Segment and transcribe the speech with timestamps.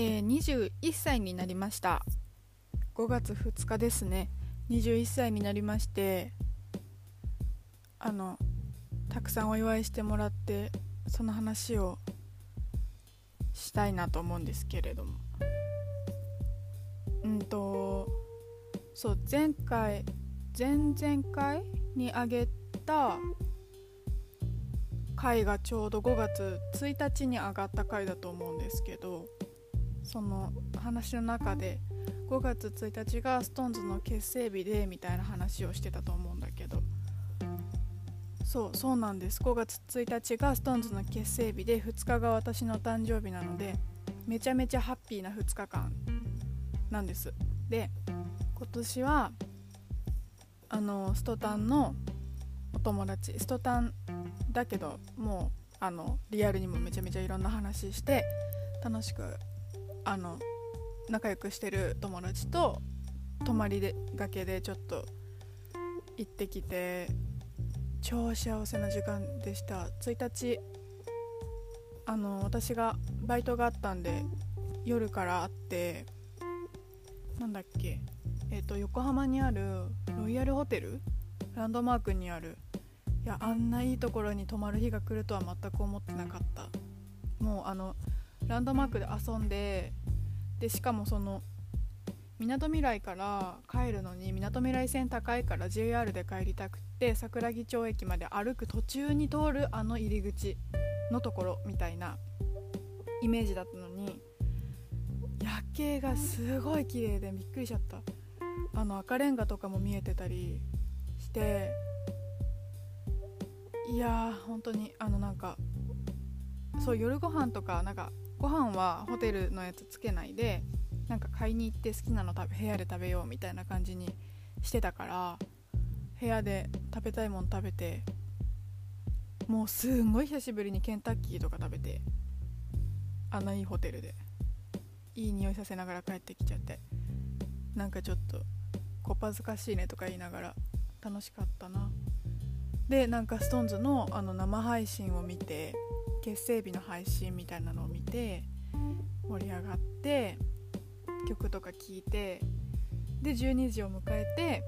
[0.00, 2.04] えー、21歳になりました。
[2.94, 4.30] 5月2日ですね。
[4.70, 6.32] 21歳になりまして
[7.98, 8.38] あの
[9.08, 10.70] たくさんお祝いしてもらって
[11.08, 11.98] その話を
[13.52, 15.18] したいなと思うんですけれども。
[17.24, 18.06] うんと
[18.94, 20.04] そう前回
[20.56, 21.64] 前々回
[21.96, 22.46] にあげ
[22.86, 23.18] た
[25.16, 29.26] 回がちょうど5月1日に上がった回だと思うんですけど
[30.08, 30.50] その
[30.82, 31.80] 話の中で
[32.30, 36.82] 5月1日が SixTONES の結成日でみたいな話をしてたと思うんだけど。
[38.42, 39.42] そうそうなんです。
[39.42, 43.74] 5月1日が SixTONES の結成日で2日が私の誕生日なので
[44.26, 45.92] めちゃめちゃハッピーな2日間
[46.90, 47.34] なんです。
[47.68, 47.90] で
[48.54, 49.32] 今年は
[50.70, 51.94] あのストタンの
[52.72, 53.92] お友達ストタン
[54.50, 58.24] だけどもうあのリアルにもめちゃめちゃいろんな話して
[58.82, 59.22] 楽しく
[60.08, 60.38] あの
[61.10, 62.80] 仲良くしてる友達と
[63.44, 65.04] 泊まりでがけでちょっと
[66.16, 67.08] 行ってきて
[68.00, 69.88] 超幸せな時間でした。
[70.00, 70.58] 1日
[72.06, 74.24] あの私がバイトがあったんで
[74.86, 76.06] 夜から会って
[77.38, 78.00] なんだっけ
[78.50, 81.02] えっ、ー、と横浜にあるロイヤルホテル
[81.54, 82.56] ランドマークにある
[83.24, 86.70] いやあんないいところに泊まる日が来るとは全く思ってなかった。
[87.44, 87.94] もうあの
[88.48, 89.92] ランドマークで遊んで
[90.58, 91.42] でしかもその
[92.38, 100.56] みなとみらいから帰るのにみなとみらい線高いから JR で帰りたくって桜木町駅まで歩く途中に通るあの入り口
[101.12, 102.16] のところみたいな
[103.22, 104.20] イメージだったのに
[105.42, 108.02] 夜景がすごい綺麗でびっくりしちゃった。
[108.74, 110.60] あの赤レンガとかも見えてたり
[111.18, 111.72] して
[113.90, 115.56] いやー本当にあのなんか
[116.84, 120.62] そう夜ご飯とかなんかご飯はホテルのやつつけないで
[121.08, 124.14] なんか買いに行って好きなの部屋で食べようみたいな感じに
[124.62, 125.38] してたから
[126.20, 128.04] 部屋で食べたいもん食べて
[129.46, 132.00] もうすんごい久しぶりにケンタッキーとか食べて
[133.30, 134.14] あんないいホテルで
[135.14, 136.80] いい匂いさせながら帰ってきちゃって
[137.74, 138.42] なんかちょっと
[139.02, 140.54] こっぱずかしいねとか言いながら
[141.00, 141.90] 楽しかったな。
[142.88, 145.74] でなんか SixTONES のあの生配信を見て
[146.28, 148.42] 結成日の配信みたいなのを見て
[149.26, 150.38] 盛り上がって
[151.26, 152.42] 曲とか聴いて
[153.22, 154.62] で12時を迎えて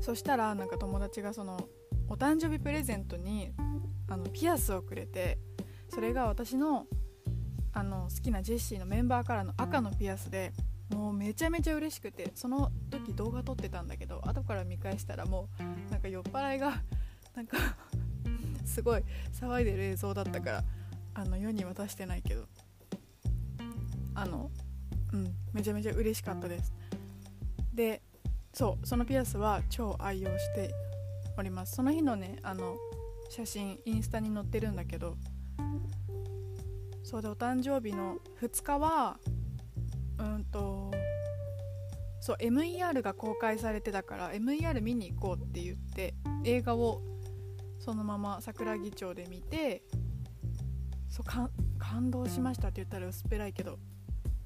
[0.00, 1.68] そしたらなんか友達がその
[2.08, 3.50] お誕生日プレゼントに
[4.08, 5.38] あのピアスをくれて
[5.88, 6.86] それが私の
[7.72, 10.52] あの好きなジェシーのメンバーからの赤のピアスで
[10.94, 15.48] もうめちゃめちゃ嬉しくてその時動画撮ってたんだけど後から見返したらも
[15.88, 16.80] うなんか酔っ払いが
[17.34, 17.58] なんか
[18.66, 20.64] すごい騒いでる映像だったから
[21.14, 22.44] あの世に渡してないけど
[24.14, 24.50] あの
[25.12, 26.72] うんめちゃめちゃ嬉しかったです。
[27.72, 28.02] で
[28.52, 30.70] そうそのピアスは超愛用して
[31.36, 31.76] おります。
[31.76, 32.76] その日のねあの
[33.30, 35.16] 写真インスタに載ってるんだけど
[37.02, 39.18] そうでお誕生日の2日は
[40.18, 40.90] うんと
[42.20, 47.00] そう MER が公開されてたから MER 見に行こうって言って映画を
[47.86, 49.84] そのまま桜木町で見て
[51.08, 51.24] そう
[51.78, 53.78] 感動しましたって言ったら薄っぺらいけど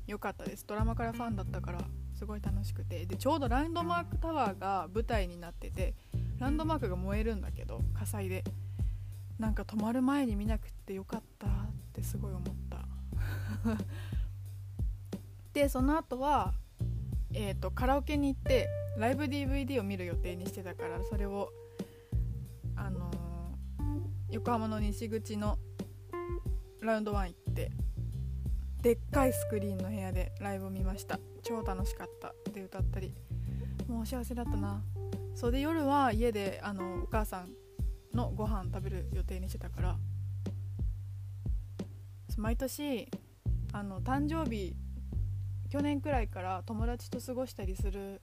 [0.07, 0.67] 良かったです。
[0.67, 1.81] ドラマからファンだったから
[2.15, 3.07] すごい楽しくて。
[3.07, 5.95] でちょうどランドマークタワーが舞台になってて
[6.39, 8.45] ランドマークが燃えるんだけど火災で。
[9.39, 11.51] なんか止まる前に見なくてよかったっ
[11.95, 12.87] てすごい思った。
[15.55, 16.53] でその後は
[17.33, 18.69] えーとカラオケに行って
[18.99, 21.49] ライブ DVD を見る予定にしてたからそれを
[24.31, 25.59] 横浜の西口の
[26.81, 27.73] ラウンドワン行って
[28.81, 31.19] でっかいスクリーンの部屋でライブを見ました。
[31.43, 32.33] 超楽しかった。
[32.53, 33.13] で歌ったり。
[33.89, 34.83] もう幸せだったな。
[35.35, 37.51] それで夜は家であのお母さん
[38.15, 39.97] のご飯食べる予定にしてたから。
[42.39, 43.11] 毎年
[43.73, 44.75] あの誕生日
[45.69, 48.23] 去年くらいから友達と過ごしたりする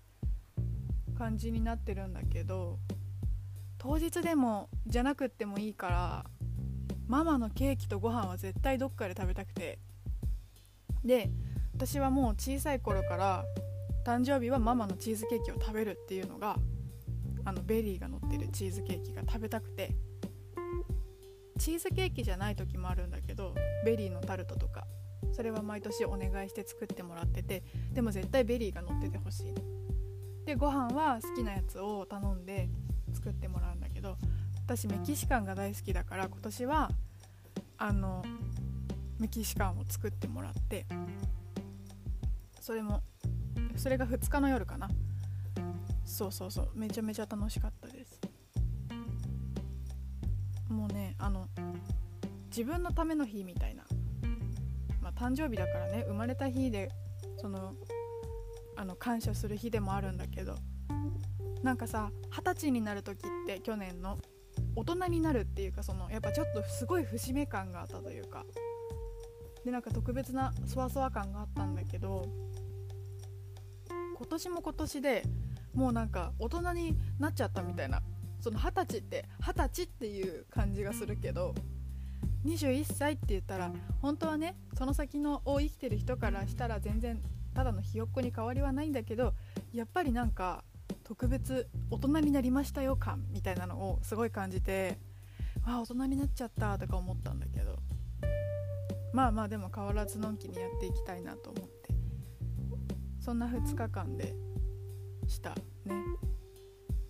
[1.18, 2.80] 感じになってるんだけど
[3.88, 6.26] 当日でもじゃなくってもいいから
[7.08, 9.80] ママのケーキとご飯は絶対どっかで食べたくて。
[11.06, 11.30] で
[11.74, 13.46] 私はもう小さい頃から
[14.06, 16.58] 誕生日はママのチーズケーキを食べるっていうのが
[17.46, 19.96] あのベリーが乗ってるチーズケーキが食べたくて。
[21.58, 23.56] チーズケーキじゃない時もあるんだけど
[23.86, 24.86] ベリーのタルトとか
[25.32, 27.64] それは毎年お願いして作ってもらってて
[27.94, 29.54] でも絶対ベリーが乗っててほしい。
[30.46, 32.70] でご飯は好きなやつを頼んで
[33.28, 34.16] 作ってもらうんだけど
[34.66, 36.90] 私メキシカンが大好きだから今年は
[37.78, 38.24] あの
[39.20, 40.86] メキシカンを作ってもらって
[42.62, 43.02] それも
[43.76, 44.90] それが2日の夜かな。
[46.06, 48.20] そうそうそうめちゃめちゃ楽しかったです。
[50.70, 51.48] もうねあの
[52.50, 53.84] 自分のための日みたいな。
[55.02, 56.90] まあ誕生日だからね生まれた日で
[57.38, 57.76] その
[58.76, 60.56] あの感謝する日でもあるんだけど
[61.68, 64.18] なんかさ二十歳になる時って去年の
[64.74, 68.46] 大人になるっていうかそのやっぱちょっとすごい節目感があったというか。
[69.66, 72.26] でなんか特別なそわそわ感があったんだけど
[73.90, 75.24] 今年も今年で
[75.74, 78.02] もうなんか大人になっちゃったみたいな。
[78.40, 81.54] その二十歳って二十歳っていう感じがするけど
[82.46, 87.22] 21歳って言ったら本当はねその先のを生きてる人からしたら全然
[87.54, 89.34] ただのひよっこに変わりはないんだけど
[89.74, 90.64] やっぱりなんか
[91.08, 95.00] 特別大人になりましたよ感みたいなのをすごい感じて
[95.64, 97.80] あ大人になっちゃったとか思ったんだけど
[99.14, 101.94] まあまあでも変わらずのんきにやっていきたいなと思って
[103.22, 104.34] そんな2日間で
[105.28, 105.52] した
[105.86, 105.96] ね。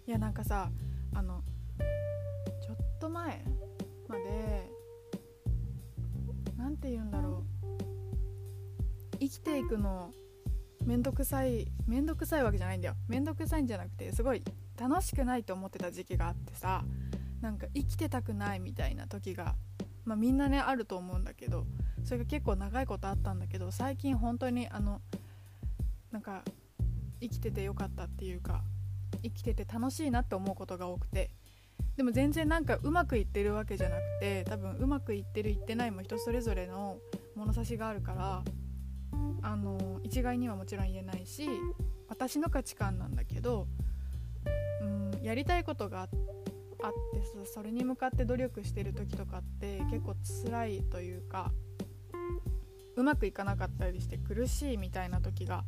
[0.05, 0.69] いやなんかさ
[1.15, 1.41] あの
[2.61, 3.43] ちょっと前
[4.07, 4.69] まで
[6.55, 9.17] 何て言うんだろう。
[9.19, 10.11] 生きていくの
[10.87, 12.95] めんどくさいめんどくさいわけじゃないんだよ。
[13.09, 14.41] めんどくさいんじゃなくてすごい
[14.79, 16.81] 楽しくないと思ってた時期があってさ
[17.41, 19.55] なんか生きてたくないみたいな時が、
[20.05, 21.65] まあ、みんなねあると思うんだけど
[22.05, 25.01] それが結構長いことあったんだけど最近本当にあの
[26.13, 26.43] なんか
[27.19, 28.61] 生きててよかったっていうか
[29.23, 31.31] 生きてて楽しいなって思うことが多くて
[31.97, 36.99] でも全然なんかうまくいってるわけじゃなくて多分うまくいってるいってないも人それぞれの
[37.35, 38.43] 物差しがあるから
[39.41, 41.47] あの一概にはもちろん言えないし
[42.09, 43.67] 私の価値観なんだけど
[44.81, 50.15] うんやりたいことがあってそれに向かって努力してる時とかって結構
[50.45, 51.51] 辛いというか
[52.95, 55.63] うまくいかなかったりして苦しいみたいな時が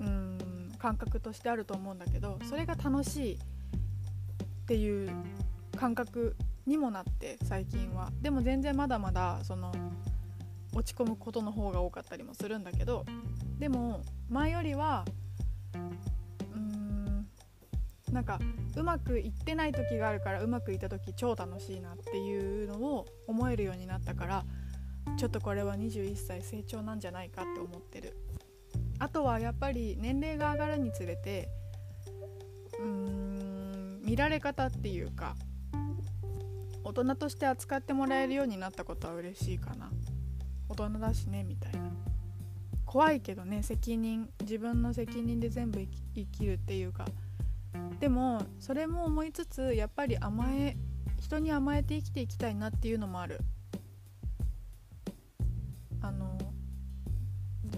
[0.00, 3.38] うん感覚としてあると思うんだけどそれが楽しいっ
[4.66, 5.10] ていう
[5.76, 6.36] 感覚
[6.66, 8.10] にもなって最近は。
[8.22, 9.72] でも全然まだまだその
[10.74, 13.04] 落ち込むことの方が多かったりもするんだけど
[13.58, 15.04] でも前よりは
[15.74, 17.26] うーん
[18.12, 18.38] なんか
[18.76, 24.44] うまくいってない時があるからうまくいった時超楽しいなっていうのを思えるようになったから
[25.16, 28.16] ちょっとこれは21歳成長なんじゃないかって思ってる。
[28.98, 31.48] あとはやっぱり年齢が上がるにつれて
[32.78, 35.34] うーん見られ方っていうか
[36.84, 39.90] 大人として扱ってもらえるようになったことは嬉しいかな。
[40.68, 41.78] 大人だしねみたいな。
[42.86, 45.80] 怖いけどね責任自分の責任で全部
[46.14, 47.06] 生きるっていうか。
[47.98, 50.76] でもそれも思いつつやっぱり甘え
[51.20, 53.40] 人に甘えて生きていきたいなっていうのもある。
[56.00, 56.38] あの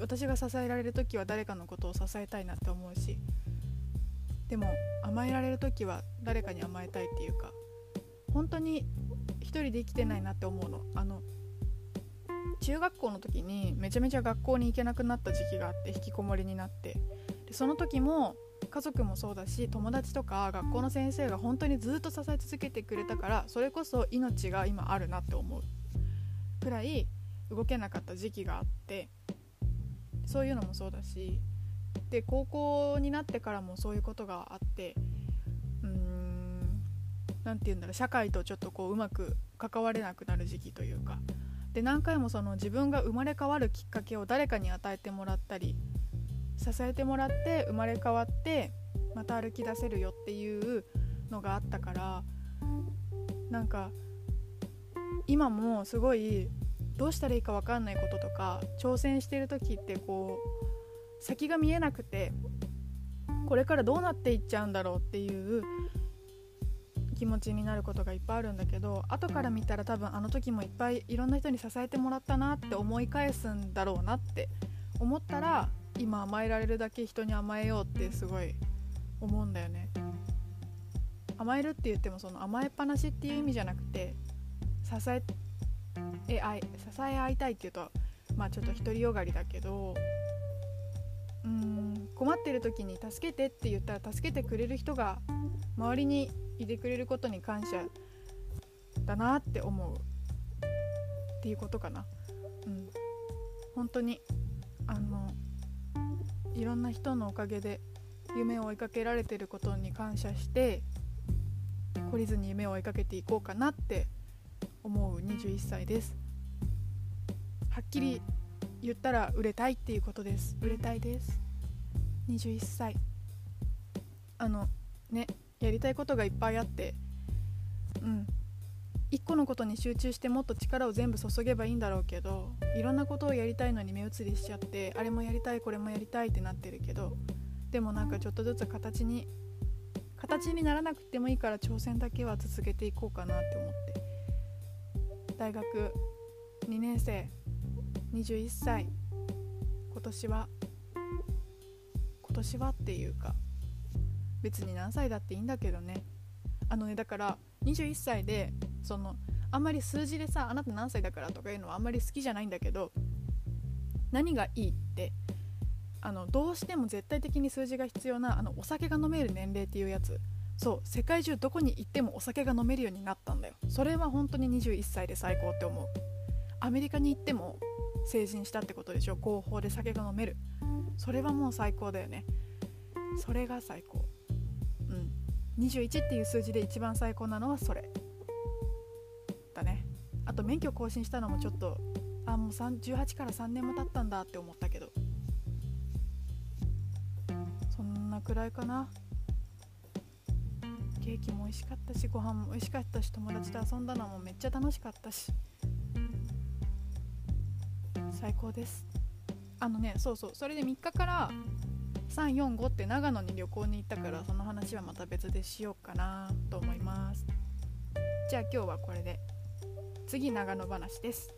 [0.00, 3.18] 私が支えられる時は誰かのことを支えたいなって思うし。
[4.48, 4.68] でも
[5.02, 7.50] 甘えられる時は誰かに甘えたいっていうか。
[8.32, 8.84] 本当に
[9.40, 10.82] 一人で生きてないなって思うの。
[10.94, 11.22] あの
[12.60, 16.96] 中学校の時にめちゃめちゃ学校に行けなくなった時期があって引きこもりになって。
[17.46, 18.34] でその時も
[18.70, 25.62] 家族もそうだし友達とか学校の先生が本当にずっと支え続けてくれたからそれこそ命が今あるなって思う。
[26.60, 27.06] くらい
[27.50, 29.08] 動けなかった時期があって。
[30.26, 31.40] そういうのもそうだし。
[32.10, 34.96] で高校になってからもそういうことがあって。
[35.82, 36.82] うーん
[37.44, 37.94] 何て言うんだろう。
[37.94, 41.18] 社会とちょっとこううまく関われなくなる時期というか。
[41.76, 45.76] で何回もその自分が生まれ変わるきっかけを誰かに与えてもらったり
[46.56, 48.72] 支えてもらって生まれ変わって
[49.14, 50.86] また歩き出せるよっていう
[51.30, 52.24] のがあったから
[53.50, 53.90] なんか
[55.26, 56.48] 今もすごい
[56.96, 60.38] どうしたらいいか分かんないこととか挑戦してる時ってこ
[61.20, 62.32] う先が見えなくて
[63.46, 65.62] これからどうなっていっちゃうんだろうっていう
[67.16, 74.48] 気持ちになることがいっぱいあるんだけど後から見たら多分あの時もいっぱいいろんな人に支えてもらったなって思い返すんだろうなって
[75.00, 75.68] 思ったら
[75.98, 78.54] 今甘えられるだけ人に甘えようってすごい
[79.20, 79.88] 思うんだよね。
[81.38, 84.14] 甘えるって言ってもその甘えっぱなしっていう意味じゃなくて
[84.82, 85.22] 支え
[86.28, 87.90] えあい支え合いたいっていうと
[88.36, 89.94] まあちょっと独りよがりだけど
[91.44, 91.85] うん
[92.26, 95.20] 困ってる時に助けてって言ったら助けてくれる人が
[95.78, 96.28] 周りに
[96.58, 97.84] いてくれることに感謝
[99.04, 100.00] だなって思うっ
[101.40, 102.04] ていうことかな。
[102.66, 102.88] うん。
[103.76, 104.20] 本当に
[104.88, 105.30] あの
[106.56, 107.80] いろんな人のおかげで
[108.36, 110.82] 夢を追いかけられてることに感謝して
[112.10, 114.08] 懲りずに夢を追いかけていこうかなって
[114.82, 116.16] 思う21歳です。
[117.70, 118.20] はっきり
[118.82, 120.56] 言ったら売れたいっていうことです。
[120.60, 121.45] 売れたいです。
[122.28, 122.96] 21歳。
[124.38, 124.68] あの
[125.10, 125.26] ね
[125.60, 126.94] やりたいことがいっぱいあって
[128.02, 128.26] うん。
[129.10, 137.16] 一個のことに集中してもっと力を全部注げばいいんだろうけどいろんなことをやりたいのに目移りしちゃってあれもやりたいこれもやりたいってなってるけど
[137.70, 139.28] でもなんかちょっとずつ形に
[140.16, 143.96] 形にならなくてもいいから挑戦だけは続けていこうかなって思って。
[145.38, 145.64] 大学
[146.68, 147.30] 2年生
[148.14, 148.86] 21歳。
[149.92, 150.55] 今年は今
[152.36, 153.34] 年はっていうか
[154.42, 156.04] 別に何歳だっていいんだけどね。
[156.68, 158.52] あのねだから21歳で
[158.82, 159.16] その
[159.50, 162.92] あんまり数字でさあなた何歳だからとかいうのはあんまり好きじゃないんだけど
[164.12, 165.12] 何がいいって
[166.00, 170.20] あのどうしても絶対的に数字が必要なあのお酒が飲める年齢っていうやつ。
[170.58, 173.54] そう世界中どこに行ってもお酒が飲めるようになったんだよ。
[173.68, 175.86] それは本当に21歳で最高って思う。
[176.60, 177.58] アメリカに行っても
[178.06, 179.16] 成人したってことでしょ。
[179.16, 180.36] 合法で酒が飲める。
[180.96, 182.24] それはもう最高だよね。
[183.18, 184.04] それが最高。
[184.88, 185.10] うん。
[185.64, 187.90] 21っていう数字で一番最高なのはそれ。
[189.54, 189.86] だね。
[190.24, 191.78] あと免許更新したのもちょっと
[192.26, 194.90] あもう18から3年も経ったんだって思ったけど。
[197.70, 198.88] そんなくらいかな。
[201.04, 205.32] ケーキも美味しかったしご飯も美味しかったし友達と遊んだのもめっちゃ楽しかったし。
[208.12, 209.05] 最高です。
[209.58, 211.30] あのねそうそうそれで3日から
[212.10, 217.26] 345って長野に旅行に行ったからその話はまた別でしようかなと思います。
[218.28, 219.18] じゃあ今日はこれで。
[220.06, 221.34] 次長野話です